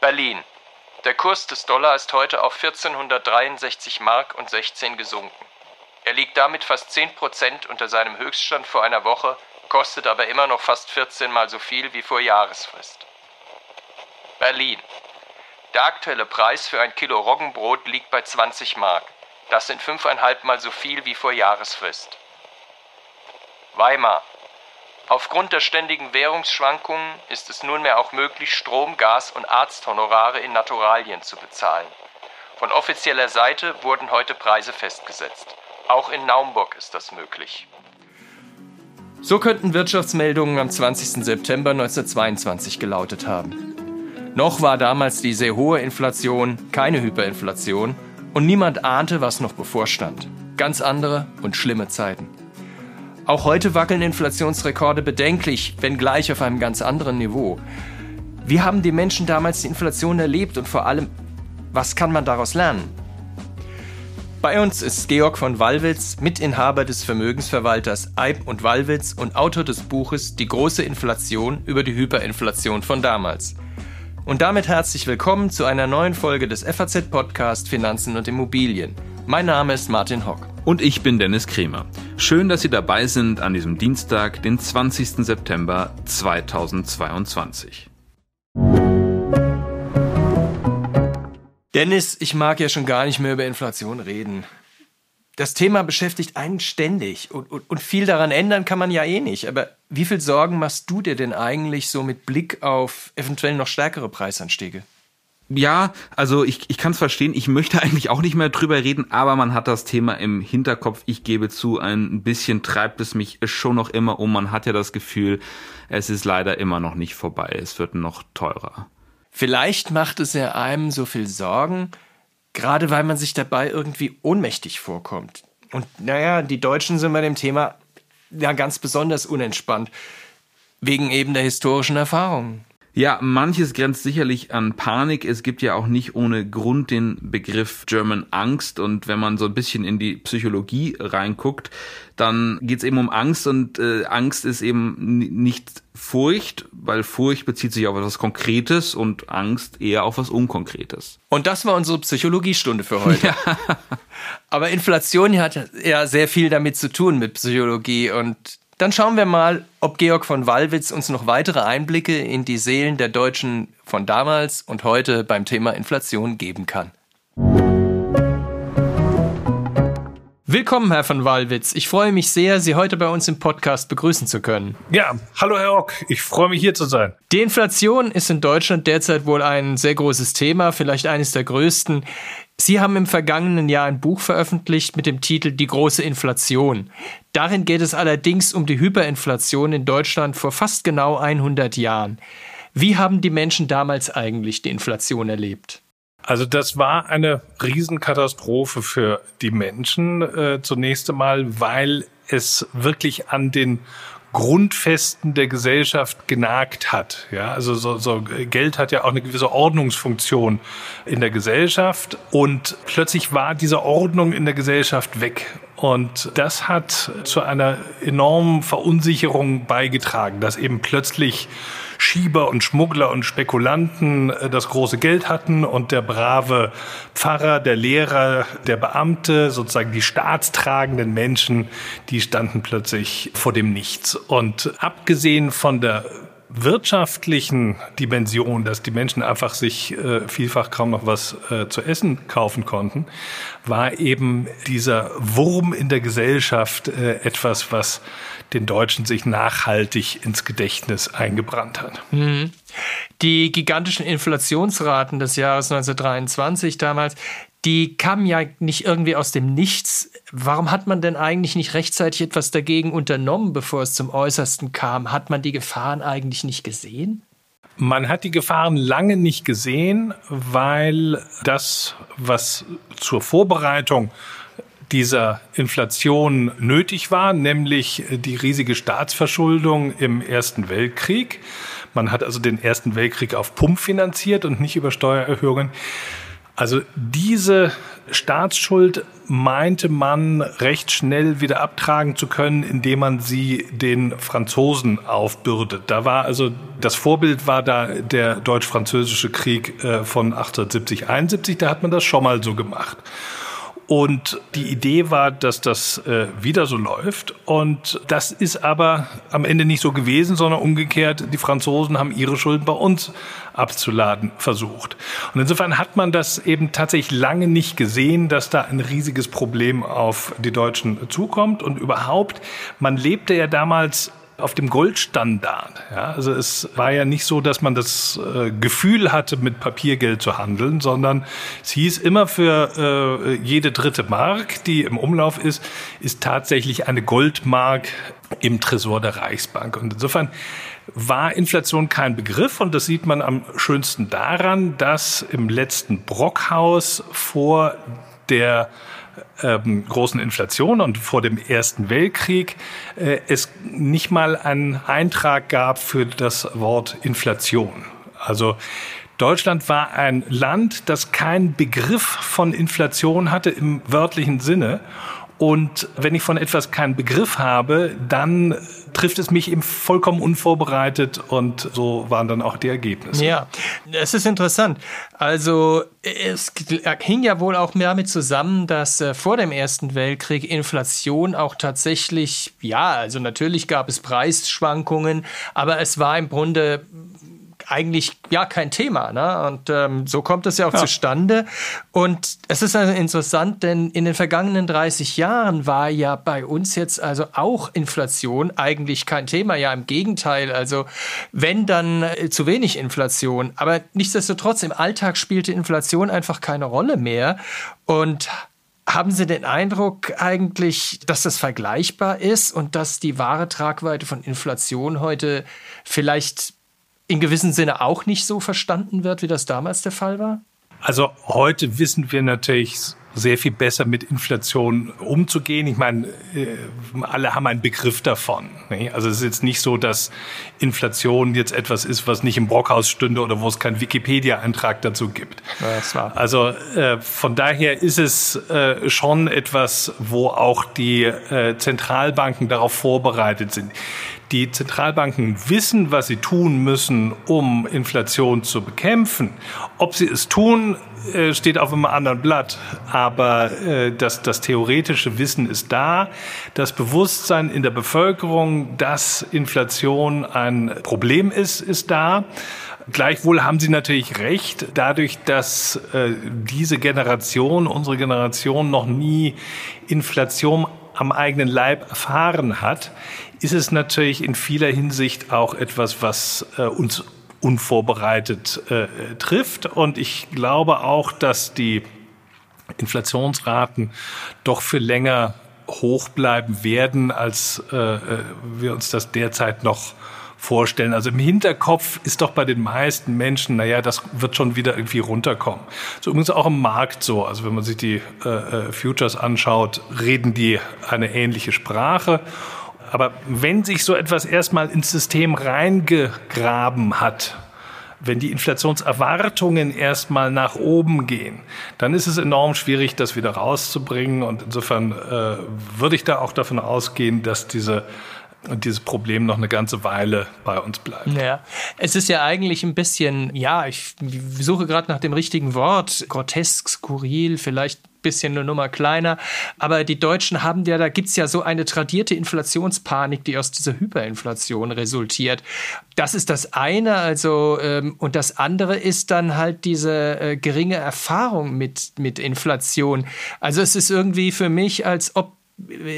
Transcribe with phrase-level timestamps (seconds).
[0.00, 0.42] Berlin.
[1.04, 5.46] Der Kurs des Dollar ist heute auf 1463 Mark und 16 gesunken.
[6.04, 9.36] Er liegt damit fast 10 Prozent unter seinem Höchststand vor einer Woche,
[9.68, 13.06] kostet aber immer noch fast 14 mal so viel wie vor Jahresfrist.
[14.38, 14.80] Berlin.
[15.74, 19.04] Der aktuelle Preis für ein Kilo Roggenbrot liegt bei 20 Mark.
[19.50, 22.16] Das sind fünfeinhalb Mal so viel wie vor Jahresfrist.
[23.74, 24.22] Weimar.
[25.10, 31.20] Aufgrund der ständigen Währungsschwankungen ist es nunmehr auch möglich, Strom, Gas und Arzthonorare in Naturalien
[31.20, 31.88] zu bezahlen.
[32.56, 35.56] Von offizieller Seite wurden heute Preise festgesetzt.
[35.88, 37.66] Auch in Naumburg ist das möglich.
[39.20, 41.24] So könnten Wirtschaftsmeldungen am 20.
[41.24, 43.74] September 1922 gelautet haben.
[44.36, 47.96] Noch war damals die sehr hohe Inflation keine Hyperinflation
[48.32, 50.28] und niemand ahnte, was noch bevorstand.
[50.56, 52.29] Ganz andere und schlimme Zeiten.
[53.30, 57.60] Auch heute wackeln Inflationsrekorde bedenklich, wenngleich auf einem ganz anderen Niveau.
[58.44, 61.06] Wie haben die Menschen damals die Inflation erlebt und vor allem,
[61.72, 62.82] was kann man daraus lernen?
[64.42, 69.82] Bei uns ist Georg von Wallwitz, Mitinhaber des Vermögensverwalters Eib und Wallwitz und Autor des
[69.82, 73.54] Buches Die große Inflation über die Hyperinflation von damals.
[74.24, 78.96] Und damit herzlich willkommen zu einer neuen Folge des FAZ-Podcast Finanzen und Immobilien.
[79.28, 80.49] Mein Name ist Martin Hock.
[80.64, 81.86] Und ich bin Dennis Kremer.
[82.18, 85.24] Schön, dass Sie dabei sind an diesem Dienstag, den 20.
[85.24, 87.88] September 2022.
[91.74, 94.44] Dennis, ich mag ja schon gar nicht mehr über Inflation reden.
[95.36, 99.20] Das Thema beschäftigt einen ständig und, und, und, viel daran ändern kann man ja eh
[99.20, 99.48] nicht.
[99.48, 103.68] Aber wie viel Sorgen machst du dir denn eigentlich so mit Blick auf eventuell noch
[103.68, 104.82] stärkere Preisanstiege?
[105.52, 109.10] Ja, also ich, ich kann es verstehen, ich möchte eigentlich auch nicht mehr drüber reden,
[109.10, 111.02] aber man hat das Thema im Hinterkopf.
[111.06, 114.32] Ich gebe zu, ein bisschen treibt es mich schon noch immer um.
[114.32, 115.40] Man hat ja das Gefühl,
[115.88, 117.58] es ist leider immer noch nicht vorbei.
[117.60, 118.86] Es wird noch teurer.
[119.30, 121.90] Vielleicht macht es ja einem so viel Sorgen,
[122.52, 125.44] Gerade weil man sich dabei irgendwie ohnmächtig vorkommt.
[125.72, 127.76] Und naja, die Deutschen sind bei dem Thema
[128.30, 129.90] ja ganz besonders unentspannt.
[130.80, 132.64] Wegen eben der historischen Erfahrungen.
[132.92, 135.24] Ja, manches grenzt sicherlich an Panik.
[135.24, 138.80] Es gibt ja auch nicht ohne Grund den Begriff German Angst.
[138.80, 141.70] Und wenn man so ein bisschen in die Psychologie reinguckt,
[142.16, 143.46] dann geht es eben um Angst.
[143.46, 149.28] Und äh, Angst ist eben nicht Furcht, weil Furcht bezieht sich auf etwas Konkretes und
[149.28, 151.18] Angst eher auf was Unkonkretes.
[151.28, 153.28] Und das war unsere Psychologiestunde für heute.
[153.28, 153.56] Ja.
[154.50, 159.26] Aber Inflation hat ja sehr viel damit zu tun mit Psychologie und dann schauen wir
[159.26, 164.06] mal, ob Georg von Wallwitz uns noch weitere Einblicke in die Seelen der Deutschen von
[164.06, 166.90] damals und heute beim Thema Inflation geben kann.
[170.46, 171.74] Willkommen, Herr von Wallwitz.
[171.74, 174.74] Ich freue mich sehr, Sie heute bei uns im Podcast begrüßen zu können.
[174.90, 175.92] Ja, hallo Herr Ock.
[176.08, 177.12] Ich freue mich hier zu sein.
[177.30, 182.04] Die Inflation ist in Deutschland derzeit wohl ein sehr großes Thema, vielleicht eines der größten.
[182.60, 186.90] Sie haben im vergangenen Jahr ein Buch veröffentlicht mit dem Titel Die große Inflation.
[187.32, 192.18] Darin geht es allerdings um die Hyperinflation in Deutschland vor fast genau 100 Jahren.
[192.74, 195.80] Wie haben die Menschen damals eigentlich die Inflation erlebt?
[196.22, 203.52] Also das war eine Riesenkatastrophe für die Menschen äh, zunächst einmal, weil es wirklich an
[203.52, 203.78] den
[204.32, 207.26] Grundfesten der Gesellschaft genagt hat.
[207.32, 210.60] Ja, also so, so Geld hat ja auch eine gewisse Ordnungsfunktion
[211.04, 215.46] in der Gesellschaft und plötzlich war diese Ordnung in der Gesellschaft weg.
[215.74, 221.48] Und das hat zu einer enormen Verunsicherung beigetragen, dass eben plötzlich
[222.00, 226.72] Schieber und Schmuggler und Spekulanten äh, das große Geld hatten und der brave
[227.14, 231.68] Pfarrer, der Lehrer, der Beamte, sozusagen die staatstragenden Menschen,
[232.08, 234.14] die standen plötzlich vor dem Nichts.
[234.14, 236.04] Und abgesehen von der
[236.52, 242.26] wirtschaftlichen Dimension, dass die Menschen einfach sich äh, vielfach kaum noch was äh, zu essen
[242.26, 243.06] kaufen konnten,
[243.64, 248.00] war eben dieser Wurm in der Gesellschaft äh, etwas, was
[248.52, 252.02] den Deutschen sich nachhaltig ins Gedächtnis eingebrannt hat.
[252.10, 252.50] Mhm.
[253.22, 257.14] Die gigantischen Inflationsraten des Jahres 1923 damals,
[257.64, 260.10] die kamen ja nicht irgendwie aus dem Nichts.
[260.32, 265.12] Warum hat man denn eigentlich nicht rechtzeitig etwas dagegen unternommen, bevor es zum Äußersten kam?
[265.12, 267.22] Hat man die Gefahren eigentlich nicht gesehen?
[267.76, 272.64] Man hat die Gefahren lange nicht gesehen, weil das, was
[272.96, 274.10] zur Vorbereitung
[274.92, 281.40] dieser Inflation nötig war, nämlich die riesige Staatsverschuldung im Ersten Weltkrieg.
[281.94, 285.70] Man hat also den Ersten Weltkrieg auf Pump finanziert und nicht über Steuererhöhungen
[286.60, 287.72] Also diese
[288.10, 295.84] Staatsschuld meinte man recht schnell wieder abtragen zu können, indem man sie den Franzosen aufbürdet.
[295.86, 301.56] Da war also das Vorbild war da der deutsch-französische Krieg äh, von 1870 71.
[301.56, 302.98] Da hat man das schon mal so gemacht.
[303.90, 307.34] Und die Idee war, dass das äh, wieder so läuft.
[307.44, 312.36] Und das ist aber am Ende nicht so gewesen, sondern umgekehrt, die Franzosen haben ihre
[312.36, 313.12] Schulden bei uns
[313.52, 314.96] abzuladen versucht.
[315.34, 319.82] Und insofern hat man das eben tatsächlich lange nicht gesehen, dass da ein riesiges Problem
[319.82, 321.60] auf die Deutschen zukommt.
[321.64, 322.40] Und überhaupt,
[322.78, 325.82] man lebte ja damals auf dem Goldstandard.
[325.90, 330.22] Ja, also es war ja nicht so, dass man das äh, Gefühl hatte, mit Papiergeld
[330.22, 331.24] zu handeln, sondern
[331.62, 335.62] es hieß immer für äh, jede dritte Mark, die im Umlauf ist,
[336.00, 337.88] ist tatsächlich eine Goldmark
[338.40, 339.76] im Tresor der Reichsbank.
[339.76, 340.28] Und insofern
[340.94, 347.04] war Inflation kein Begriff und das sieht man am schönsten daran, dass im letzten Brockhaus
[347.12, 347.74] vor
[348.28, 348.70] der
[349.42, 352.56] ähm, großen Inflation und vor dem Ersten Weltkrieg
[352.96, 357.84] äh, es nicht mal einen Eintrag gab für das Wort Inflation.
[358.18, 358.56] Also
[359.20, 364.80] Deutschland war ein Land, das keinen Begriff von Inflation hatte im wörtlichen Sinne.
[365.40, 368.54] Und wenn ich von etwas keinen Begriff habe, dann
[368.92, 373.24] trifft es mich eben vollkommen unvorbereitet und so waren dann auch die Ergebnisse.
[373.24, 373.46] Ja,
[373.90, 374.78] es ist interessant.
[375.14, 376.52] Also es
[377.00, 382.52] hing ja wohl auch damit zusammen, dass äh, vor dem Ersten Weltkrieg Inflation auch tatsächlich,
[382.60, 386.84] ja, also natürlich gab es Preisschwankungen, aber es war im Grunde
[387.70, 389.12] eigentlich ja kein Thema.
[389.12, 389.46] Ne?
[389.46, 390.80] Und ähm, so kommt es ja auch ja.
[390.80, 391.46] zustande.
[391.92, 396.74] Und es ist also interessant, denn in den vergangenen 30 Jahren war ja bei uns
[396.74, 399.54] jetzt also auch Inflation eigentlich kein Thema.
[399.54, 400.52] Ja, im Gegenteil.
[400.52, 400.86] Also
[401.32, 403.52] wenn dann äh, zu wenig Inflation.
[403.56, 407.38] Aber nichtsdestotrotz im Alltag spielte Inflation einfach keine Rolle mehr.
[407.86, 408.28] Und
[408.88, 414.22] haben Sie den Eindruck eigentlich, dass das vergleichbar ist und dass die wahre Tragweite von
[414.22, 415.44] Inflation heute
[415.84, 416.54] vielleicht
[417.10, 420.40] in gewissem Sinne auch nicht so verstanden wird, wie das damals der Fall war?
[420.80, 422.78] Also heute wissen wir natürlich
[423.12, 425.66] sehr viel besser mit Inflation umzugehen.
[425.66, 426.46] Ich meine, äh,
[427.02, 428.48] alle haben einen Begriff davon.
[428.92, 430.12] Also es ist jetzt nicht so, dass
[430.60, 435.08] Inflation jetzt etwas ist, was nicht im Brockhaus stünde oder wo es keinen Wikipedia-Eintrag dazu
[435.08, 435.42] gibt.
[436.14, 441.12] Also äh, von daher ist es äh, schon etwas, wo auch die
[441.58, 443.72] Zentralbanken darauf vorbereitet sind.
[444.32, 449.30] Die Zentralbanken wissen, was sie tun müssen, um Inflation zu bekämpfen.
[449.78, 450.76] Ob sie es tun,
[451.12, 452.58] äh, steht auf einem anderen Blatt.
[452.92, 456.10] Aber äh, das, das theoretische Wissen ist da.
[456.54, 462.24] Das Bewusstsein in der Bevölkerung, dass Inflation ein Problem ist, ist da.
[462.92, 466.10] Gleichwohl haben Sie natürlich recht, dadurch, dass äh,
[466.44, 469.34] diese Generation, unsere Generation noch nie
[469.86, 470.66] Inflation
[471.00, 472.90] am eigenen Leib erfahren hat,
[473.40, 477.04] ist es natürlich in vieler Hinsicht auch etwas, was äh, uns
[477.40, 478.86] unvorbereitet äh,
[479.18, 479.64] trifft.
[479.64, 481.82] Und ich glaube auch, dass die
[482.76, 483.92] Inflationsraten
[484.44, 485.34] doch für länger
[485.68, 488.00] hoch bleiben werden, als äh, äh
[488.58, 489.94] wir uns das derzeit noch
[490.40, 490.94] vorstellen.
[490.94, 494.98] Also im Hinterkopf ist doch bei den meisten Menschen, naja, das wird schon wieder irgendwie
[494.98, 495.60] runterkommen.
[496.00, 497.26] So übrigens auch im Markt so.
[497.26, 500.58] Also wenn man sich die äh, äh Futures anschaut, reden die
[500.88, 502.20] eine ähnliche Sprache.
[502.90, 507.36] Aber wenn sich so etwas erstmal ins System reingegraben hat,
[508.00, 511.40] wenn die Inflationserwartungen erstmal nach oben gehen,
[511.76, 514.22] dann ist es enorm schwierig, das wieder rauszubringen.
[514.22, 515.36] Und insofern äh,
[515.78, 517.84] würde ich da auch davon ausgehen, dass diese
[518.48, 521.08] und dieses Problem noch eine ganze Weile bei uns bleibt.
[521.08, 521.44] Ja,
[521.78, 523.94] es ist ja eigentlich ein bisschen, ja, ich
[524.38, 529.18] suche gerade nach dem richtigen Wort, grotesk, skurril, vielleicht bisschen eine Nummer kleiner.
[529.58, 533.78] Aber die Deutschen haben ja, da gibt's ja so eine tradierte Inflationspanik, die aus dieser
[533.78, 535.42] Hyperinflation resultiert.
[535.96, 540.76] Das ist das eine, also ähm, und das andere ist dann halt diese äh, geringe
[540.76, 543.06] Erfahrung mit, mit Inflation.
[543.40, 545.39] Also es ist irgendwie für mich, als ob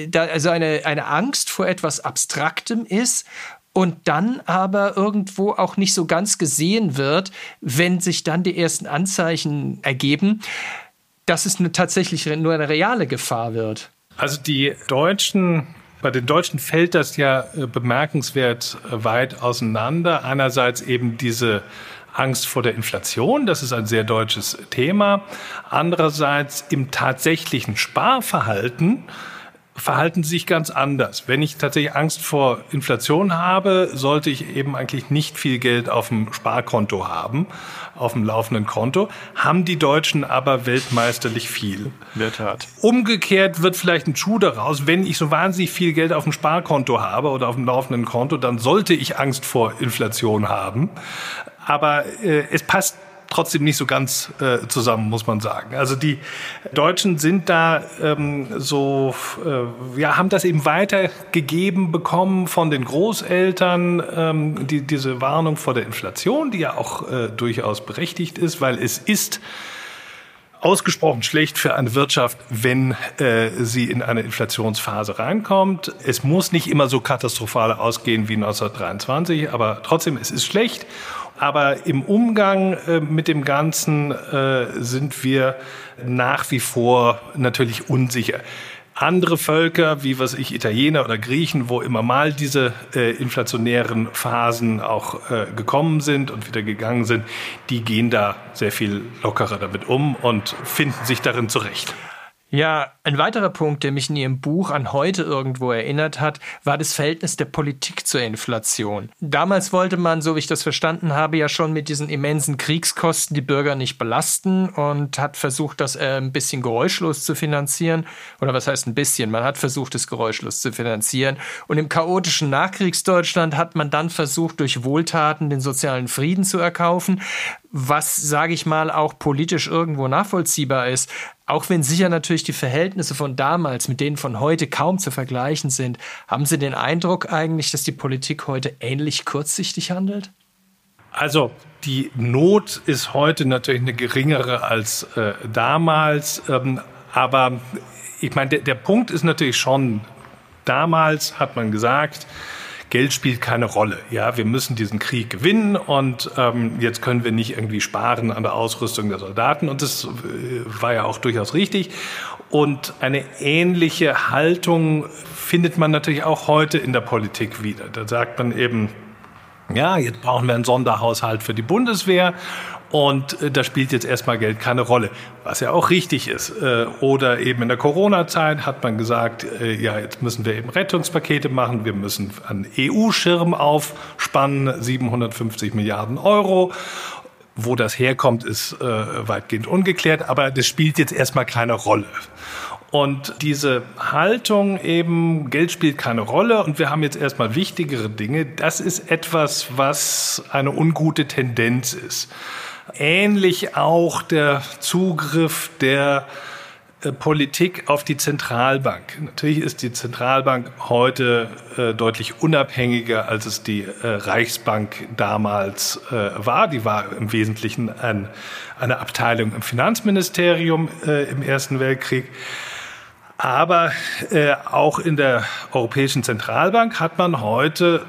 [0.09, 3.26] da also eine, eine Angst vor etwas Abstraktem ist
[3.73, 8.87] und dann aber irgendwo auch nicht so ganz gesehen wird, wenn sich dann die ersten
[8.87, 10.40] Anzeichen ergeben
[11.26, 13.90] dass es tatsächlich nur eine reale Gefahr wird.
[14.16, 15.66] Also die Deutschen
[16.02, 20.25] bei den Deutschen fällt das ja äh, bemerkenswert äh, weit auseinander.
[20.25, 21.62] Einerseits eben diese
[22.12, 25.23] Angst vor der Inflation, das ist ein sehr deutsches Thema.
[25.71, 29.04] Andererseits im tatsächlichen Sparverhalten
[29.75, 31.29] verhalten sich ganz anders.
[31.29, 36.09] Wenn ich tatsächlich Angst vor Inflation habe, sollte ich eben eigentlich nicht viel Geld auf
[36.09, 37.47] dem Sparkonto haben,
[37.97, 39.09] auf dem laufenden Konto.
[39.35, 41.91] Haben die Deutschen aber weltmeisterlich viel.
[42.14, 42.69] Wird hat.
[42.81, 47.00] Umgekehrt wird vielleicht ein Schuh daraus, wenn ich so wahnsinnig viel Geld auf dem Sparkonto
[47.00, 50.91] habe oder auf dem laufenden Konto, dann sollte ich Angst vor Inflation haben.
[51.64, 52.97] Aber äh, es passt
[53.33, 55.75] trotzdem nicht so ganz äh, zusammen, muss man sagen.
[55.75, 56.19] Also die
[56.73, 64.03] Deutschen sind da ähm, so, äh, ja, haben das eben weitergegeben bekommen von den Großeltern,
[64.15, 68.79] ähm, die, diese Warnung vor der Inflation, die ja auch äh, durchaus berechtigt ist, weil
[68.79, 69.41] es ist
[70.62, 75.93] ausgesprochen schlecht für eine Wirtschaft, wenn äh, sie in eine Inflationsphase reinkommt.
[76.05, 80.87] Es muss nicht immer so katastrophal ausgehen wie 1923, aber trotzdem, es ist schlecht.
[81.42, 85.56] Aber im Umgang äh, mit dem Ganzen äh, sind wir
[86.06, 88.38] nach wie vor natürlich unsicher.
[88.94, 94.80] Andere Völker, wie was ich Italiener oder Griechen, wo immer mal diese äh, inflationären Phasen
[94.80, 97.25] auch äh, gekommen sind und wieder gegangen sind,
[97.70, 101.92] die gehen da sehr viel lockerer damit um und finden sich darin zurecht.
[102.54, 106.76] Ja, ein weiterer Punkt, der mich in Ihrem Buch an heute irgendwo erinnert hat, war
[106.76, 109.09] das Verhältnis der Politik zur Inflation.
[109.21, 113.35] Damals wollte man, so wie ich das verstanden habe, ja schon mit diesen immensen Kriegskosten
[113.35, 118.06] die Bürger nicht belasten und hat versucht, das äh, ein bisschen geräuschlos zu finanzieren.
[118.42, 119.30] Oder was heißt ein bisschen?
[119.30, 121.38] Man hat versucht, es geräuschlos zu finanzieren.
[121.68, 127.23] Und im chaotischen Nachkriegsdeutschland hat man dann versucht, durch Wohltaten den sozialen Frieden zu erkaufen
[127.73, 131.11] was, sage ich mal, auch politisch irgendwo nachvollziehbar ist.
[131.47, 135.71] Auch wenn sicher natürlich die Verhältnisse von damals mit denen von heute kaum zu vergleichen
[135.71, 135.99] sind,
[136.29, 140.31] haben Sie den Eindruck eigentlich, dass die Politik heute ähnlich kurzsichtig handelt?
[141.12, 141.50] Also
[141.85, 146.81] die Not ist heute natürlich eine geringere als äh, damals, ähm,
[147.12, 147.61] aber
[148.21, 150.00] ich meine, der, der Punkt ist natürlich schon,
[150.64, 152.26] damals hat man gesagt,
[152.92, 153.99] Geld spielt keine Rolle.
[154.11, 158.42] Ja, wir müssen diesen Krieg gewinnen und ähm, jetzt können wir nicht irgendwie sparen an
[158.42, 159.70] der Ausrüstung der Soldaten.
[159.70, 160.08] Und das äh,
[160.66, 161.88] war ja auch durchaus richtig.
[162.50, 167.88] Und eine ähnliche Haltung findet man natürlich auch heute in der Politik wieder.
[167.90, 168.90] Da sagt man eben,
[169.72, 172.34] ja, jetzt brauchen wir einen Sonderhaushalt für die Bundeswehr
[172.92, 175.11] und äh, da spielt jetzt erstmal Geld keine Rolle,
[175.44, 176.50] was ja auch richtig ist.
[176.50, 180.68] Äh, oder eben in der Corona-Zeit hat man gesagt, äh, ja, jetzt müssen wir eben
[180.68, 186.70] Rettungspakete machen, wir müssen einen EU-Schirm aufspannen, 750 Milliarden Euro.
[187.54, 192.06] Wo das herkommt, ist weitgehend ungeklärt, aber das spielt jetzt erstmal keine Rolle.
[192.90, 198.46] Und diese Haltung eben, Geld spielt keine Rolle und wir haben jetzt erstmal wichtigere Dinge,
[198.46, 202.32] das ist etwas, was eine ungute Tendenz ist.
[202.95, 206.27] Ähnlich auch der Zugriff der
[207.03, 209.21] äh, Politik auf die Zentralbank.
[209.21, 216.31] Natürlich ist die Zentralbank heute äh, deutlich unabhängiger, als es die äh, Reichsbank damals äh,
[216.37, 216.69] war.
[216.69, 218.29] Die war im Wesentlichen ein,
[218.79, 222.27] eine Abteilung im Finanzministerium äh, im Ersten Weltkrieg.
[223.39, 223.93] Aber
[224.31, 228.05] äh, auch in der Europäischen Zentralbank hat man heute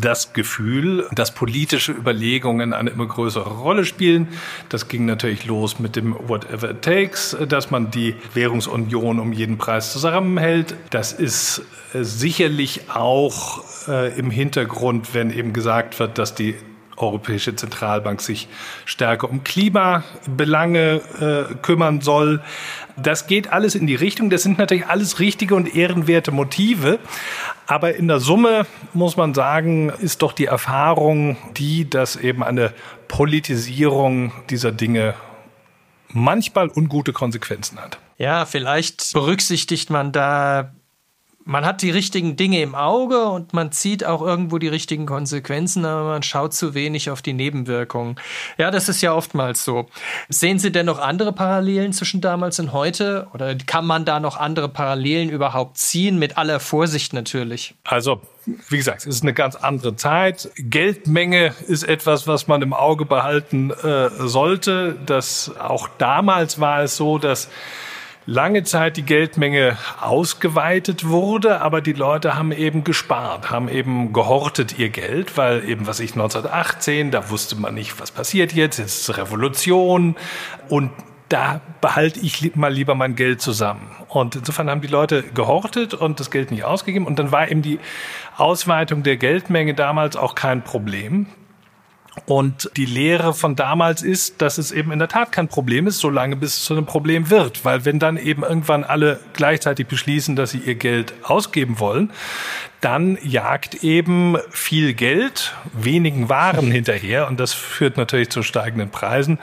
[0.00, 4.28] das Gefühl, dass politische Überlegungen eine immer größere Rolle spielen.
[4.68, 9.58] Das ging natürlich los mit dem Whatever it takes, dass man die Währungsunion um jeden
[9.58, 10.74] Preis zusammenhält.
[10.90, 16.56] Das ist äh, sicherlich auch äh, im Hintergrund, wenn eben gesagt wird, dass die
[16.96, 18.48] Europäische Zentralbank sich
[18.84, 21.00] stärker um Klimabelange
[21.50, 22.40] äh, kümmern soll.
[22.96, 24.30] Das geht alles in die Richtung.
[24.30, 27.00] Das sind natürlich alles richtige und ehrenwerte Motive.
[27.66, 32.72] Aber in der Summe muss man sagen, ist doch die Erfahrung die, dass eben eine
[33.08, 35.14] Politisierung dieser Dinge
[36.08, 37.98] manchmal ungute Konsequenzen hat.
[38.18, 40.72] Ja, vielleicht berücksichtigt man da
[41.44, 45.84] man hat die richtigen Dinge im Auge und man zieht auch irgendwo die richtigen Konsequenzen,
[45.84, 48.16] aber man schaut zu wenig auf die Nebenwirkungen.
[48.56, 49.86] Ja, das ist ja oftmals so.
[50.28, 53.28] Sehen Sie denn noch andere Parallelen zwischen damals und heute?
[53.34, 56.18] Oder kann man da noch andere Parallelen überhaupt ziehen?
[56.18, 57.74] Mit aller Vorsicht natürlich.
[57.84, 58.22] Also,
[58.68, 60.50] wie gesagt, es ist eine ganz andere Zeit.
[60.56, 64.96] Geldmenge ist etwas, was man im Auge behalten äh, sollte.
[65.04, 67.48] Das auch damals war es so, dass
[68.26, 74.78] lange Zeit die Geldmenge ausgeweitet wurde, aber die Leute haben eben gespart, haben eben gehortet
[74.78, 79.08] ihr Geld, weil eben, was ich 1918, da wusste man nicht, was passiert jetzt, jetzt
[79.08, 80.16] ist Revolution
[80.68, 80.90] und
[81.28, 83.90] da behalte ich mal lieber mein Geld zusammen.
[84.08, 87.06] Und insofern haben die Leute gehortet und das Geld nicht ausgegeben.
[87.06, 87.80] Und dann war eben die
[88.36, 91.26] Ausweitung der Geldmenge damals auch kein Problem.
[92.26, 95.98] Und die Lehre von damals ist, dass es eben in der Tat kein Problem ist,
[95.98, 97.64] solange bis es zu einem Problem wird.
[97.64, 102.10] Weil wenn dann eben irgendwann alle gleichzeitig beschließen, dass sie ihr Geld ausgeben wollen,
[102.84, 109.38] dann jagt eben viel Geld wenigen Waren hinterher und das führt natürlich zu steigenden Preisen.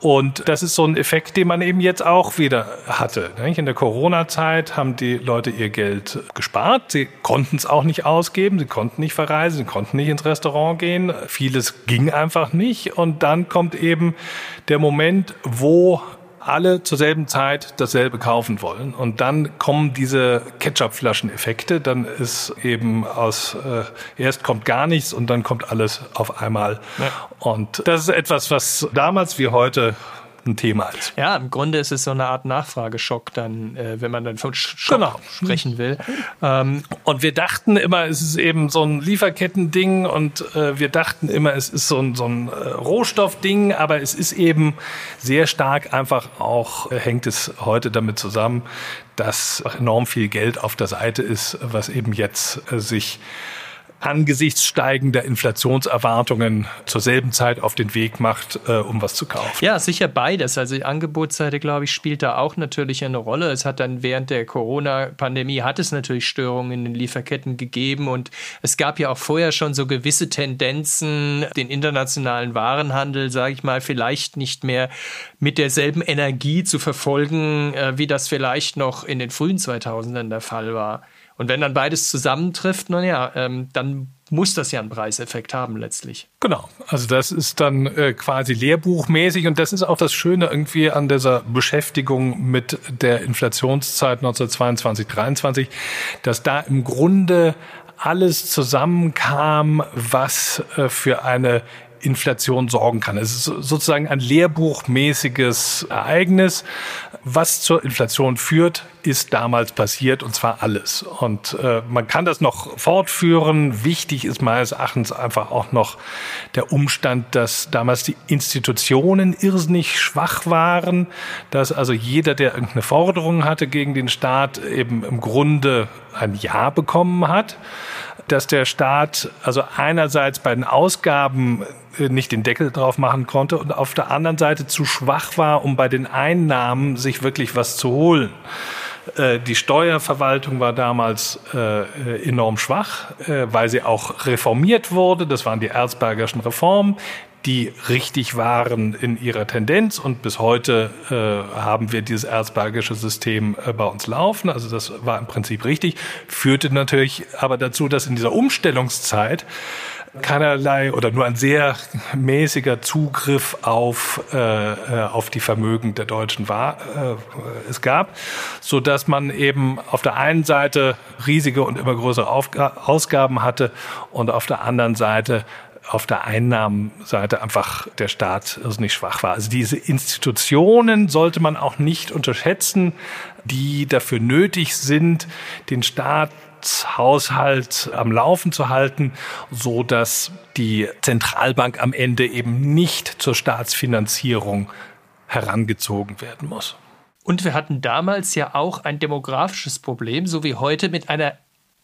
[0.00, 3.30] Und das ist so ein Effekt, den man eben jetzt auch wieder hatte.
[3.44, 6.92] In der Corona-Zeit haben die Leute ihr Geld gespart.
[6.92, 10.78] Sie konnten es auch nicht ausgeben, sie konnten nicht verreisen, sie konnten nicht ins Restaurant
[10.78, 11.12] gehen.
[11.26, 12.96] Vieles ging einfach nicht.
[12.96, 14.14] Und dann kommt eben
[14.68, 16.00] der Moment, wo
[16.48, 18.94] alle zur selben Zeit dasselbe kaufen wollen.
[18.94, 21.80] Und dann kommen diese Ketchupflaschen-Effekte.
[21.80, 23.84] Dann ist eben aus, äh,
[24.22, 26.80] erst kommt gar nichts und dann kommt alles auf einmal.
[26.98, 27.10] Ja.
[27.38, 29.94] Und das ist etwas, was damals wie heute
[30.48, 31.12] ein Thema ist.
[31.16, 34.54] Ja, im Grunde ist es so eine Art Nachfrageschock dann, äh, wenn man dann von
[34.54, 35.20] Schock genau.
[35.30, 35.98] sprechen will.
[36.42, 41.28] Ähm, und wir dachten immer, es ist eben so ein Lieferkettending und äh, wir dachten
[41.28, 44.74] immer, es ist so ein, so ein äh, Rohstoffding, aber es ist eben
[45.18, 48.62] sehr stark einfach auch, äh, hängt es heute damit zusammen,
[49.16, 53.18] dass enorm viel Geld auf der Seite ist, was eben jetzt äh, sich
[54.00, 59.64] angesichts steigender Inflationserwartungen zur selben Zeit auf den Weg macht, äh, um was zu kaufen.
[59.64, 60.56] Ja, sicher beides.
[60.56, 63.50] Also die Angebotsseite, glaube ich, spielt da auch natürlich eine Rolle.
[63.50, 68.30] Es hat dann während der Corona-Pandemie hat es natürlich Störungen in den Lieferketten gegeben und
[68.62, 73.80] es gab ja auch vorher schon so gewisse Tendenzen, den internationalen Warenhandel, sage ich mal,
[73.80, 74.90] vielleicht nicht mehr
[75.40, 80.40] mit derselben Energie zu verfolgen, äh, wie das vielleicht noch in den frühen 2000ern der
[80.40, 81.02] Fall war.
[81.38, 86.28] Und wenn dann beides zusammentrifft, naja, ähm, dann muss das ja einen Preiseffekt haben letztlich.
[86.40, 90.90] Genau, also das ist dann äh, quasi lehrbuchmäßig und das ist auch das Schöne irgendwie
[90.90, 95.68] an dieser Beschäftigung mit der Inflationszeit 1922, 23,
[96.22, 97.54] dass da im Grunde
[97.96, 101.62] alles zusammenkam, was äh, für eine
[102.00, 103.18] Inflation sorgen kann.
[103.18, 106.64] Es ist sozusagen ein lehrbuchmäßiges Ereignis.
[107.24, 111.02] Was zur Inflation führt, ist damals passiert und zwar alles.
[111.02, 113.84] Und äh, man kann das noch fortführen.
[113.84, 115.98] Wichtig ist meines Erachtens einfach auch noch
[116.54, 121.06] der Umstand, dass damals die Institutionen irrsinnig schwach waren,
[121.50, 126.70] dass also jeder, der irgendeine Forderung hatte gegen den Staat, eben im Grunde ein Ja
[126.70, 127.56] bekommen hat
[128.28, 131.64] dass der Staat also einerseits bei den Ausgaben
[131.98, 135.76] nicht den Deckel drauf machen konnte und auf der anderen Seite zu schwach war, um
[135.76, 138.30] bei den Einnahmen sich wirklich was zu holen.
[139.16, 145.26] Äh, die Steuerverwaltung war damals äh, enorm schwach, weil sie auch reformiert wurde.
[145.26, 146.96] Das waren die Erzbergerschen Reformen
[147.46, 153.56] die richtig waren in ihrer Tendenz und bis heute äh, haben wir dieses erzbergische System
[153.64, 154.50] äh, bei uns laufen.
[154.50, 155.94] Also das war im Prinzip richtig,
[156.26, 159.46] führte natürlich aber dazu, dass in dieser Umstellungszeit
[160.22, 161.76] keinerlei oder nur ein sehr
[162.14, 168.16] mäßiger Zugriff auf, äh, äh auf die Vermögen der Deutschen war, äh, es gab,
[168.60, 173.70] so dass man eben auf der einen Seite riesige und immer größere Aufga Ausgaben hatte
[174.10, 175.44] und auf der anderen Seite
[175.88, 179.32] auf der Einnahmenseite einfach der Staat nicht schwach war.
[179.32, 182.92] Also diese Institutionen sollte man auch nicht unterschätzen,
[183.44, 185.26] die dafür nötig sind,
[185.70, 185.82] den
[186.62, 189.12] Staatshaushalt am Laufen zu halten,
[189.50, 194.70] so dass die Zentralbank am Ende eben nicht zur Staatsfinanzierung
[195.26, 196.76] herangezogen werden muss.
[197.24, 201.34] Und wir hatten damals ja auch ein demografisches Problem, so wie heute mit einer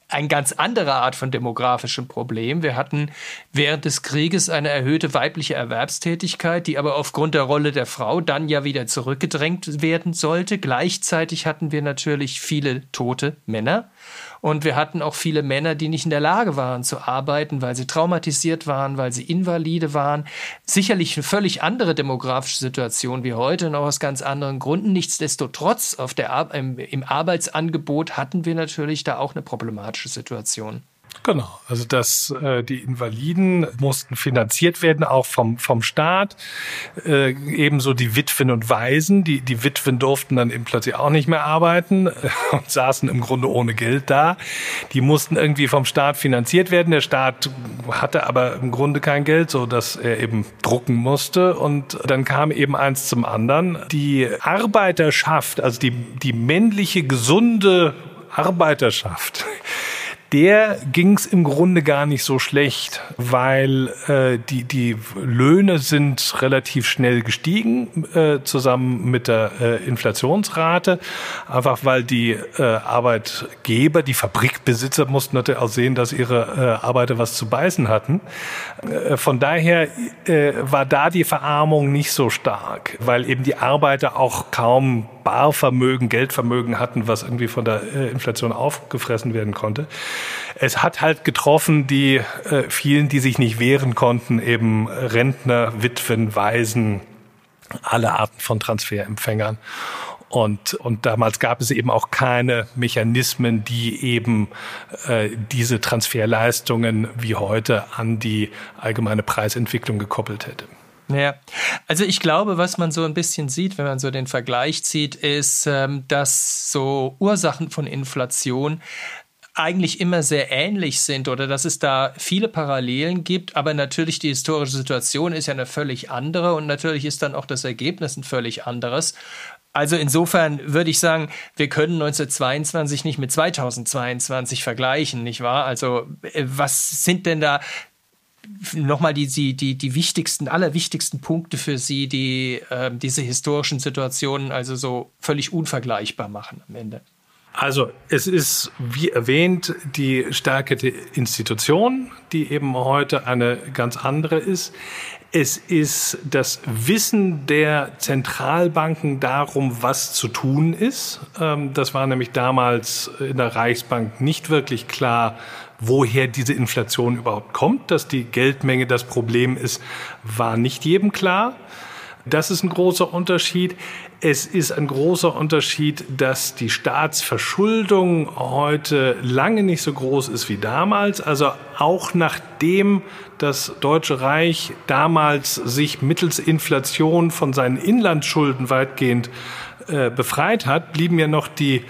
[0.08, 2.62] eine ganz andere Art von demografischem Problem.
[2.62, 3.10] Wir hatten
[3.52, 8.48] während des Krieges eine erhöhte weibliche Erwerbstätigkeit, die aber aufgrund der Rolle der Frau dann
[8.48, 10.58] ja wieder zurückgedrängt werden sollte.
[10.58, 13.90] Gleichzeitig hatten wir natürlich viele tote Männer.
[14.40, 17.74] Und wir hatten auch viele Männer, die nicht in der Lage waren zu arbeiten, weil
[17.74, 20.26] sie traumatisiert waren, weil sie Invalide waren.
[20.66, 24.92] Sicherlich eine völlig andere demografische Situation wie heute und auch aus ganz anderen Gründen.
[24.92, 30.82] Nichtsdestotrotz auf der, im, im Arbeitsangebot hatten wir natürlich da auch eine problematische Situation.
[31.24, 36.36] Genau, also dass äh, die Invaliden mussten finanziert werden, auch vom, vom Staat.
[37.06, 39.24] Äh, ebenso die Witwen und Waisen.
[39.24, 42.10] Die, die Witwen durften dann eben plötzlich auch nicht mehr arbeiten äh,
[42.52, 44.36] und saßen im Grunde ohne Geld da.
[44.92, 46.90] Die mussten irgendwie vom Staat finanziert werden.
[46.90, 47.48] Der Staat
[47.90, 51.56] hatte aber im Grunde kein Geld, so dass er eben drucken musste.
[51.56, 53.78] Und dann kam eben eins zum anderen.
[53.92, 57.94] Die Arbeiterschaft, also die, die männliche, gesunde
[58.30, 59.46] Arbeiterschaft,
[60.34, 66.42] der ging es im Grunde gar nicht so schlecht, weil äh, die, die Löhne sind
[66.42, 70.98] relativ schnell gestiegen, äh, zusammen mit der äh, Inflationsrate,
[71.46, 77.16] einfach weil die äh, Arbeitgeber, die Fabrikbesitzer mussten natürlich auch sehen, dass ihre äh, Arbeiter
[77.16, 78.20] was zu beißen hatten.
[78.82, 79.86] Äh, von daher
[80.26, 86.08] äh, war da die Verarmung nicht so stark, weil eben die Arbeiter auch kaum Barvermögen,
[86.08, 89.86] Geldvermögen hatten, was irgendwie von der äh, Inflation aufgefressen werden konnte.
[90.54, 96.34] Es hat halt getroffen die äh, vielen, die sich nicht wehren konnten, eben Rentner, Witwen,
[96.34, 97.00] Waisen,
[97.82, 99.58] alle Arten von Transferempfängern.
[100.28, 104.48] Und, und damals gab es eben auch keine Mechanismen, die eben
[105.06, 110.64] äh, diese Transferleistungen wie heute an die allgemeine Preisentwicklung gekoppelt hätte.
[111.08, 111.34] Ja,
[111.86, 115.14] also ich glaube, was man so ein bisschen sieht, wenn man so den Vergleich zieht,
[115.14, 118.80] ist, ähm, dass so Ursachen von Inflation
[119.54, 124.28] eigentlich immer sehr ähnlich sind oder dass es da viele Parallelen gibt, aber natürlich die
[124.28, 128.24] historische Situation ist ja eine völlig andere und natürlich ist dann auch das Ergebnis ein
[128.24, 129.14] völlig anderes.
[129.72, 135.64] Also insofern würde ich sagen, wir können 1922 nicht mit 2022 vergleichen, nicht wahr?
[135.66, 137.60] Also äh, was sind denn da
[138.72, 144.52] nochmal die, die, die, die wichtigsten, allerwichtigsten Punkte für Sie, die äh, diese historischen Situationen
[144.52, 147.00] also so völlig unvergleichbar machen am Ende?
[147.56, 154.38] Also es ist, wie erwähnt, die Stärke der Institution, die eben heute eine ganz andere
[154.38, 154.74] ist.
[155.30, 161.20] Es ist das Wissen der Zentralbanken darum, was zu tun ist.
[161.40, 165.38] Ähm, das war nämlich damals in der Reichsbank nicht wirklich klar,
[165.78, 167.92] woher diese Inflation überhaupt kommt.
[167.92, 169.80] Dass die Geldmenge das Problem ist,
[170.24, 171.54] war nicht jedem klar.
[172.26, 173.76] Das ist ein großer Unterschied.
[174.20, 180.56] Es ist ein großer Unterschied, dass die Staatsverschuldung heute lange nicht so groß ist wie
[180.56, 181.20] damals.
[181.20, 183.02] Also auch nachdem
[183.38, 189.28] das Deutsche Reich damals sich mittels Inflation von seinen Inlandsschulden weitgehend
[189.88, 191.84] äh, befreit hat, blieben ja noch die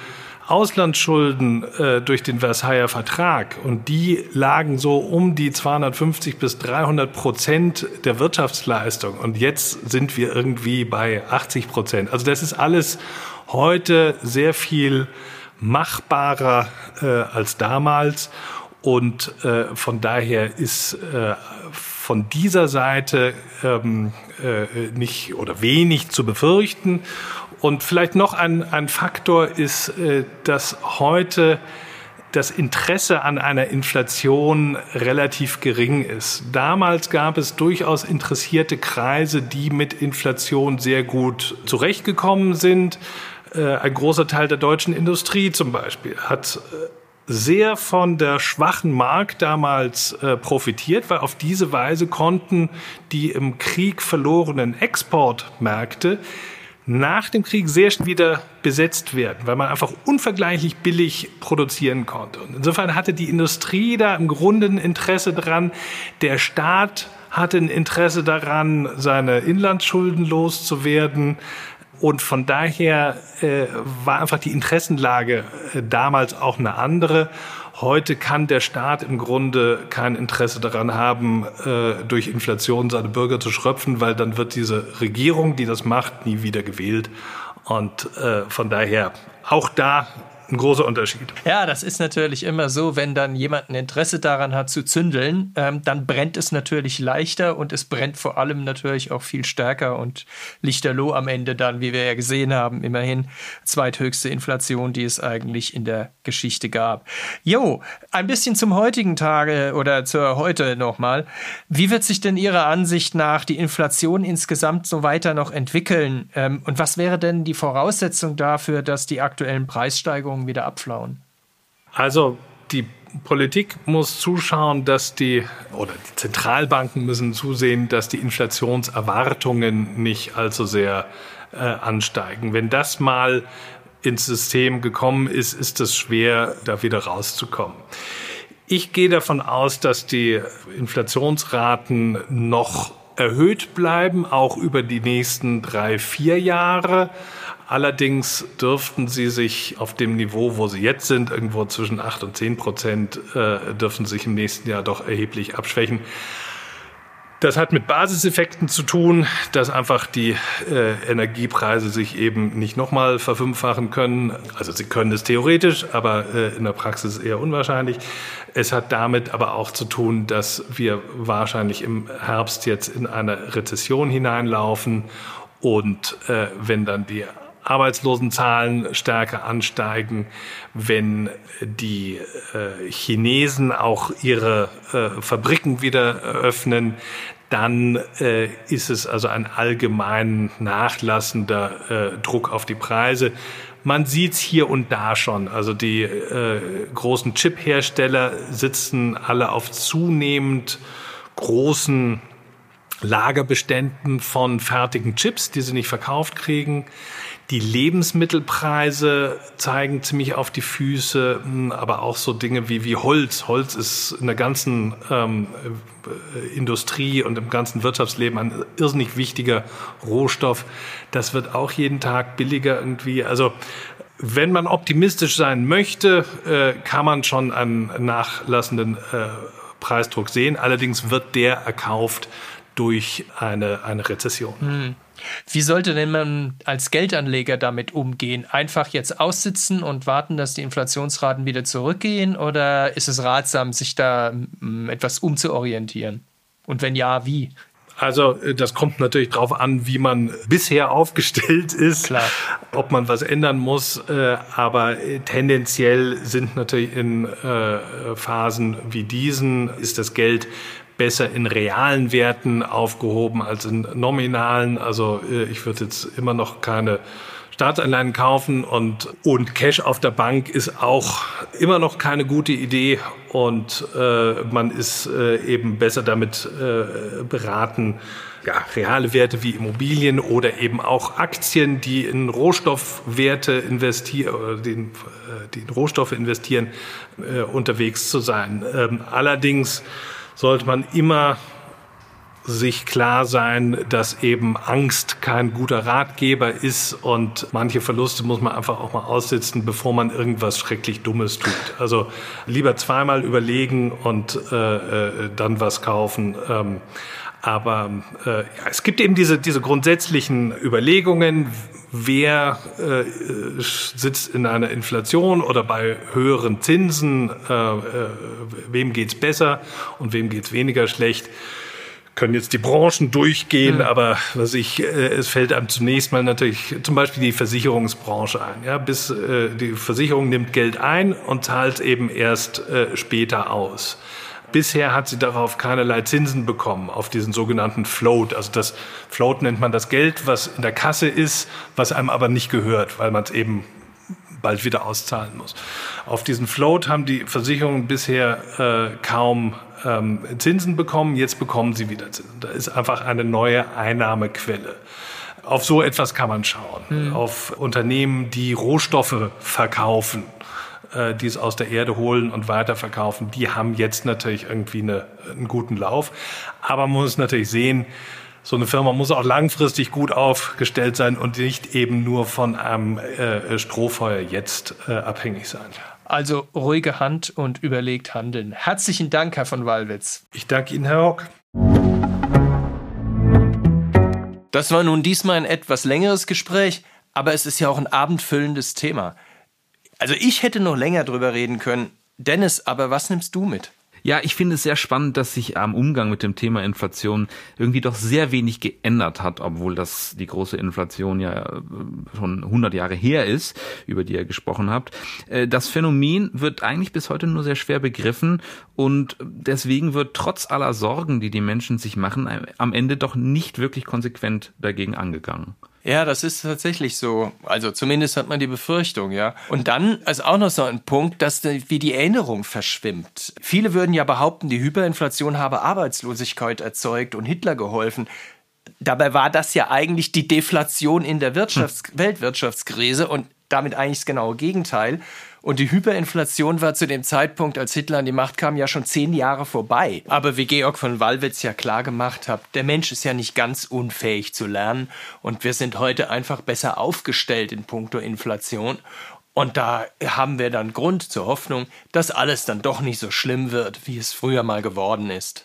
[0.47, 3.57] Auslandsschulden äh, durch den Versailler Vertrag.
[3.65, 9.19] Und die lagen so um die 250 bis 300 Prozent der Wirtschaftsleistung.
[9.19, 12.13] Und jetzt sind wir irgendwie bei 80 Prozent.
[12.13, 12.99] Also das ist alles
[13.49, 15.07] heute sehr viel
[15.61, 16.69] machbarer
[17.01, 18.31] äh, als damals.
[18.83, 21.35] Und äh, von daher ist äh,
[22.05, 24.13] von dieser Seite ähm,
[24.43, 27.01] äh, nicht oder wenig zu befürchten.
[27.63, 31.59] Und vielleicht noch ein, ein Faktor ist, äh, dass heute
[32.33, 36.45] das Interesse an einer Inflation relativ gering ist.
[36.53, 42.99] Damals gab es durchaus interessierte Kreise, die mit Inflation sehr gut zurechtgekommen sind.
[43.55, 48.93] Äh, ein großer Teil der deutschen Industrie zum Beispiel hat äh, sehr von der schwachen
[48.93, 52.69] Mark damals äh, profitiert, weil auf diese Weise konnten
[53.13, 56.19] die im Krieg verlorenen Exportmärkte
[56.87, 62.41] nach dem Krieg sehr schnell wieder besetzt werden, weil man einfach unvergleichlich billig produzieren konnte.
[62.41, 65.73] Und insofern hatte die Industrie da im Grunde ein Interesse dran.
[66.21, 71.37] Der Staat hatte ein Interesse daran, seine Inlandsschulden loszuwerden.
[72.05, 73.65] Und von daher äh,
[74.05, 77.31] war einfach die Interessenlage äh, damals auch eine andere.
[77.81, 83.41] Heute kann der Staat im Grunde kein Interesse daran haben, äh, durch Inflation seine Bürger
[83.41, 87.09] zu schröpfen, weil dann wird diese Regierung, die das macht, nie wieder gewählt.
[87.65, 89.13] Und äh, von daher
[89.49, 90.07] auch da
[90.51, 91.33] ein großer Unterschied.
[91.45, 95.53] Ja, das ist natürlich immer so, wenn dann jemand ein Interesse daran hat zu zündeln,
[95.57, 99.99] ähm, dann brennt es natürlich leichter und es brennt vor allem natürlich auch viel stärker
[99.99, 100.27] und
[100.61, 103.29] lichterloh am Ende dann, wie wir ja gesehen haben, immerhin
[103.65, 107.07] zweithöchste Inflation, die es eigentlich in der Geschichte gab.
[107.43, 111.27] Jo, ein bisschen zum heutigen Tage oder zur heute nochmal.
[111.69, 116.31] Wie wird sich denn Ihrer Ansicht nach die Inflation insgesamt so weiter noch entwickeln?
[116.35, 121.21] Ähm, und was wäre denn die Voraussetzung dafür, dass die aktuellen Preissteigerungen Veränderungen wieder abflauen?
[121.93, 122.39] Also
[122.73, 122.87] die
[123.23, 130.65] Politik muss zuschauen, dass die oder die Zentralbanken müssen zusehen, dass die Inflationserwartungen nicht allzu
[130.67, 131.07] sehr
[131.53, 132.53] äh, ansteigen.
[132.53, 133.45] Wenn das mal
[134.03, 137.77] ins System gekommen ist, ist es schwer, da wieder rauszukommen.
[138.67, 140.41] Ich gehe davon aus, dass die
[140.77, 147.11] Inflationsraten noch erhöht bleiben, auch über die nächsten drei, vier Jahre.
[147.67, 152.37] Allerdings dürften sie sich auf dem Niveau, wo sie jetzt sind, irgendwo zwischen 8 und
[152.37, 156.01] 10 Prozent, äh, dürfen sich im nächsten Jahr doch erheblich abschwächen.
[157.41, 160.37] Das hat mit Basiseffekten zu tun, dass einfach die
[160.71, 164.33] äh, Energiepreise sich eben nicht nochmal verfünffachen können.
[164.59, 167.99] Also sie können es theoretisch, aber äh, in der Praxis eher unwahrscheinlich.
[168.55, 173.55] Es hat damit aber auch zu tun, dass wir wahrscheinlich im Herbst jetzt in eine
[173.55, 175.05] Rezession hineinlaufen.
[175.61, 177.25] Und äh, wenn dann die
[177.65, 180.27] Arbeitslosenzahlen stärker ansteigen,
[180.75, 182.21] wenn die
[182.53, 186.95] äh, Chinesen auch ihre äh, Fabriken wieder öffnen,
[187.51, 193.33] dann äh, ist es also ein allgemein nachlassender äh, Druck auf die Preise.
[193.85, 195.47] Man sieht's hier und da schon.
[195.47, 196.61] Also die äh,
[196.95, 200.79] großen Chip-Hersteller sitzen alle auf zunehmend
[201.37, 202.21] großen
[203.03, 206.87] Lagerbeständen von fertigen Chips, die sie nicht verkauft kriegen.
[207.51, 213.49] Die Lebensmittelpreise zeigen ziemlich auf die Füße, hm, aber auch so Dinge wie, wie Holz.
[213.49, 215.49] Holz ist in der ganzen ähm,
[216.07, 219.65] äh, Industrie und im ganzen Wirtschaftsleben ein irrsinnig wichtiger
[220.07, 220.65] Rohstoff.
[221.11, 223.25] Das wird auch jeden Tag billiger irgendwie.
[223.25, 223.53] Also
[224.19, 229.29] wenn man optimistisch sein möchte, äh, kann man schon einen nachlassenden äh,
[229.81, 230.57] Preisdruck sehen.
[230.57, 232.29] Allerdings wird der erkauft
[232.75, 234.55] durch eine, eine Rezession.
[234.61, 234.97] Hm.
[235.51, 238.47] Wie sollte denn man als Geldanleger damit umgehen?
[238.51, 242.37] Einfach jetzt aussitzen und warten, dass die Inflationsraten wieder zurückgehen?
[242.37, 246.25] Oder ist es ratsam, sich da hm, etwas umzuorientieren?
[246.67, 247.51] Und wenn ja, wie?
[247.97, 252.29] Also äh, das kommt natürlich darauf an, wie man bisher aufgestellt ist, Klar.
[252.73, 253.99] ob man was ändern muss.
[254.09, 257.29] Äh, aber äh, tendenziell sind natürlich in
[258.15, 260.47] Phasen wie diesen ist das Geld
[260.97, 264.79] besser in realen Werten aufgehoben als in nominalen.
[264.79, 267.01] Also äh, ich würde jetzt immer noch keine
[267.55, 271.23] Staatsanleihen kaufen und, und Cash auf der Bank ist auch
[271.61, 272.99] immer noch keine gute Idee
[273.31, 278.01] und äh, man ist äh, eben besser damit äh, beraten,
[278.45, 284.87] ja, reale Werte wie Immobilien oder eben auch Aktien, die in Rohstoffwerte investieren oder den,
[284.87, 286.69] äh, die in Rohstoffe investieren,
[287.19, 288.65] äh, unterwegs zu sein.
[288.75, 289.85] Ähm, allerdings
[290.35, 291.37] sollte man immer
[292.47, 298.53] sich klar sein, dass eben Angst kein guter Ratgeber ist und manche Verluste muss man
[298.53, 301.55] einfach auch mal aussitzen, bevor man irgendwas schrecklich Dummes tut.
[301.79, 302.09] Also
[302.47, 306.37] lieber zweimal überlegen und äh, äh, dann was kaufen.
[306.49, 306.81] Ähm,
[307.45, 307.91] aber
[308.25, 311.49] äh, ja, es gibt eben diese, diese grundsätzlichen Überlegungen,
[311.93, 313.05] wer äh,
[313.61, 317.81] sitzt in einer Inflation oder bei höheren Zinsen, äh, äh,
[318.71, 319.61] wem geht's besser
[319.99, 321.29] und wem geht's weniger schlecht
[322.15, 323.81] können jetzt die Branchen durchgehen, mhm.
[323.81, 328.63] aber was ich, äh, es fällt einem zunächst mal natürlich zum Beispiel die Versicherungsbranche ein.
[328.65, 333.99] Ja, bis äh, die Versicherung nimmt Geld ein und zahlt eben erst äh, später aus.
[334.55, 338.35] Bisher hat sie darauf keinerlei Zinsen bekommen, auf diesen sogenannten Float.
[338.35, 338.73] Also das
[339.09, 343.01] Float nennt man das Geld, was in der Kasse ist, was einem aber nicht gehört,
[343.01, 343.65] weil man es eben
[344.43, 345.57] bald wieder auszahlen muss.
[346.07, 351.91] Auf diesen Float haben die Versicherungen bisher äh, kaum ähm, Zinsen bekommen, jetzt bekommen sie
[351.91, 352.39] wieder Zinsen.
[352.39, 354.77] Da ist einfach eine neue Einnahmequelle.
[355.43, 356.85] Auf so etwas kann man schauen.
[356.91, 357.13] Mhm.
[357.13, 360.23] Auf Unternehmen, die Rohstoffe verkaufen
[360.95, 365.07] äh, die es aus der Erde holen und weiterverkaufen, die haben jetzt natürlich irgendwie eine,
[365.31, 366.13] einen guten Lauf.
[366.61, 367.87] Aber man muss natürlich sehen,
[368.43, 372.99] so eine Firma muss auch langfristig gut aufgestellt sein und nicht eben nur von einem
[372.99, 375.67] äh, Strohfeuer jetzt äh, abhängig sein.
[376.05, 378.53] Also ruhige Hand und überlegt handeln.
[378.53, 380.27] Herzlichen Dank, Herr von Wallwitz.
[380.35, 381.27] Ich danke Ihnen, Herr Hock.
[384.51, 388.75] Das war nun diesmal ein etwas längeres Gespräch, aber es ist ja auch ein abendfüllendes
[388.75, 389.17] Thema.
[390.05, 391.91] Also ich hätte noch länger drüber reden können.
[392.19, 393.73] Dennis, aber was nimmst du mit?
[394.03, 397.81] Ja, ich finde es sehr spannend, dass sich am Umgang mit dem Thema Inflation irgendwie
[397.81, 401.63] doch sehr wenig geändert hat, obwohl das die große Inflation ja äh,
[402.15, 404.95] schon 100 Jahre her ist, über die ihr gesprochen habt.
[405.31, 408.43] Äh, das Phänomen wird eigentlich bis heute nur sehr schwer begriffen
[408.77, 413.59] und deswegen wird trotz aller Sorgen, die die Menschen sich machen, am Ende doch nicht
[413.59, 415.55] wirklich konsequent dagegen angegangen.
[415.85, 417.31] Ja, das ist tatsächlich so.
[417.43, 419.35] Also zumindest hat man die Befürchtung, ja.
[419.51, 423.35] Und dann ist auch noch so ein Punkt, dass wie die Erinnerung verschwimmt.
[423.43, 428.09] Viele würden ja behaupten, die Hyperinflation habe Arbeitslosigkeit erzeugt und Hitler geholfen.
[428.81, 431.99] Dabei war das ja eigentlich die Deflation in der Wirtschafts hm.
[431.99, 435.01] Weltwirtschaftskrise und damit eigentlich das genaue Gegenteil.
[435.45, 438.87] Und die Hyperinflation war zu dem Zeitpunkt, als Hitler an die Macht kam, ja schon
[438.87, 440.03] zehn Jahre vorbei.
[440.09, 443.67] Aber wie Georg von Wallwitz ja klar gemacht hat, der Mensch ist ja nicht ganz
[443.67, 444.89] unfähig zu lernen
[445.21, 448.79] und wir sind heute einfach besser aufgestellt in puncto Inflation.
[449.35, 453.51] Und da haben wir dann Grund zur Hoffnung, dass alles dann doch nicht so schlimm
[453.51, 455.45] wird, wie es früher mal geworden ist.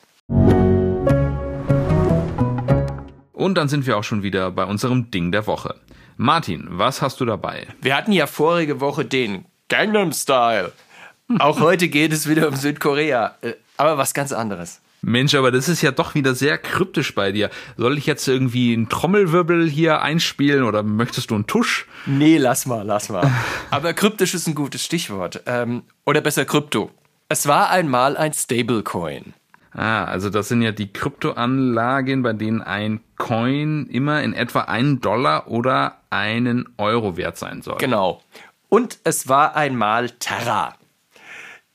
[3.33, 5.75] Und dann sind wir auch schon wieder bei unserem Ding der Woche.
[6.15, 7.67] Martin, was hast du dabei?
[7.81, 10.71] Wir hatten ja vorige Woche den Gangnam Style.
[11.37, 14.81] Auch heute geht es wieder um Südkorea, äh, aber was ganz anderes.
[15.01, 17.49] Mensch, aber das ist ja doch wieder sehr kryptisch bei dir.
[17.77, 21.87] Soll ich jetzt irgendwie einen Trommelwirbel hier einspielen oder möchtest du einen Tusch?
[22.05, 23.31] Nee, lass mal, lass mal.
[23.69, 25.41] Aber kryptisch ist ein gutes Stichwort.
[25.45, 26.91] Ähm, oder besser Krypto.
[27.29, 29.33] Es war einmal ein Stablecoin.
[29.71, 34.99] Ah, also das sind ja die Kryptoanlagen, bei denen ein Coin immer in etwa einen
[34.99, 37.77] Dollar oder einen Euro wert sein soll.
[37.77, 38.21] Genau.
[38.69, 40.75] Und es war einmal Terra.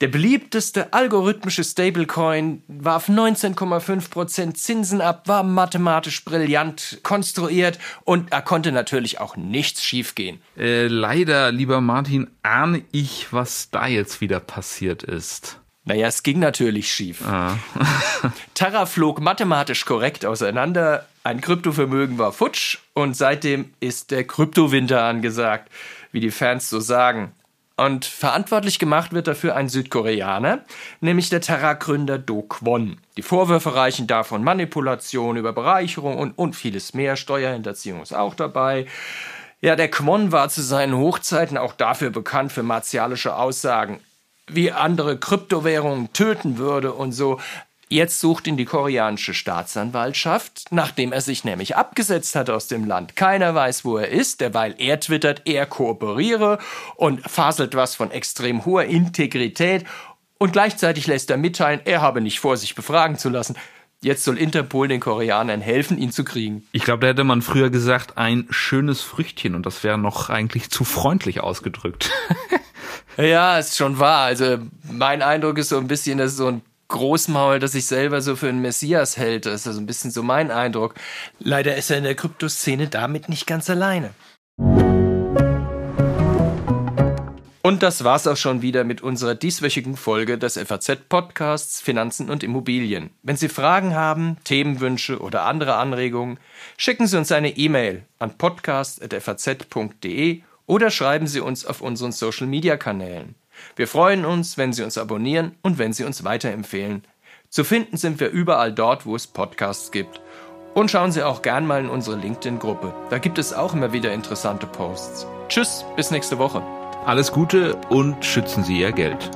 [0.01, 8.73] Der beliebteste algorithmische Stablecoin warf 19,5% Zinsen ab, war mathematisch brillant konstruiert und er konnte
[8.73, 10.41] natürlich auch nichts schiefgehen.
[10.59, 15.61] Äh, leider, lieber Martin, ahne ich, was da jetzt wieder passiert ist.
[15.85, 17.23] Naja, es ging natürlich schief.
[17.27, 17.59] Ah.
[18.55, 25.71] Terra flog mathematisch korrekt auseinander, ein Kryptovermögen war futsch und seitdem ist der Kryptowinter angesagt,
[26.15, 27.33] wie die Fans so sagen.
[27.77, 30.61] Und verantwortlich gemacht wird dafür ein Südkoreaner,
[31.01, 32.99] nämlich der Terra-Gründer Do Kwon.
[33.17, 37.17] Die Vorwürfe reichen da von Manipulation über Bereicherung und, und vieles mehr.
[37.17, 38.87] Steuerhinterziehung ist auch dabei.
[39.61, 43.99] Ja, der Kwon war zu seinen Hochzeiten auch dafür bekannt für martialische Aussagen,
[44.47, 47.41] wie andere Kryptowährungen töten würde und so.
[47.95, 53.15] Jetzt sucht ihn die koreanische Staatsanwaltschaft, nachdem er sich nämlich abgesetzt hat aus dem Land.
[53.15, 56.59] Keiner weiß, wo er ist, derweil er twittert, er kooperiere
[56.97, 59.85] und faselt was von extrem hoher Integrität
[60.39, 63.55] und gleichzeitig lässt er mitteilen, er habe nicht vor, sich befragen zu lassen.
[64.01, 66.67] Jetzt soll Interpol den Koreanern helfen, ihn zu kriegen.
[66.73, 70.69] Ich glaube, da hätte man früher gesagt, ein schönes Früchtchen und das wäre noch eigentlich
[70.69, 72.11] zu freundlich ausgedrückt.
[73.17, 74.25] ja, ist schon wahr.
[74.25, 76.63] Also mein Eindruck ist so ein bisschen, dass so ein
[76.95, 79.47] Großmaul, das sich selber so für einen Messias hält.
[79.47, 80.95] Das ist also ein bisschen so mein Eindruck.
[81.41, 84.11] Leider ist er in der Kryptoszene damit nicht ganz alleine.
[87.63, 93.11] Und das war's auch schon wieder mit unserer dieswöchigen Folge des FAZ-Podcasts Finanzen und Immobilien.
[93.25, 96.39] Wenn Sie Fragen haben, Themenwünsche oder andere Anregungen,
[96.77, 103.35] schicken Sie uns eine E-Mail an podcast.faz.de oder schreiben Sie uns auf unseren Social-Media-Kanälen.
[103.77, 107.05] Wir freuen uns, wenn Sie uns abonnieren und wenn Sie uns weiterempfehlen.
[107.51, 110.21] Zu finden sind wir überall dort, wo es Podcasts gibt.
[110.75, 112.93] Und schauen Sie auch gern mal in unsere LinkedIn-Gruppe.
[113.11, 115.27] Da gibt es auch immer wieder interessante Posts.
[115.49, 116.63] Tschüss, bis nächste Woche.
[117.07, 119.31] Alles Gute und schützen Sie Ihr Geld.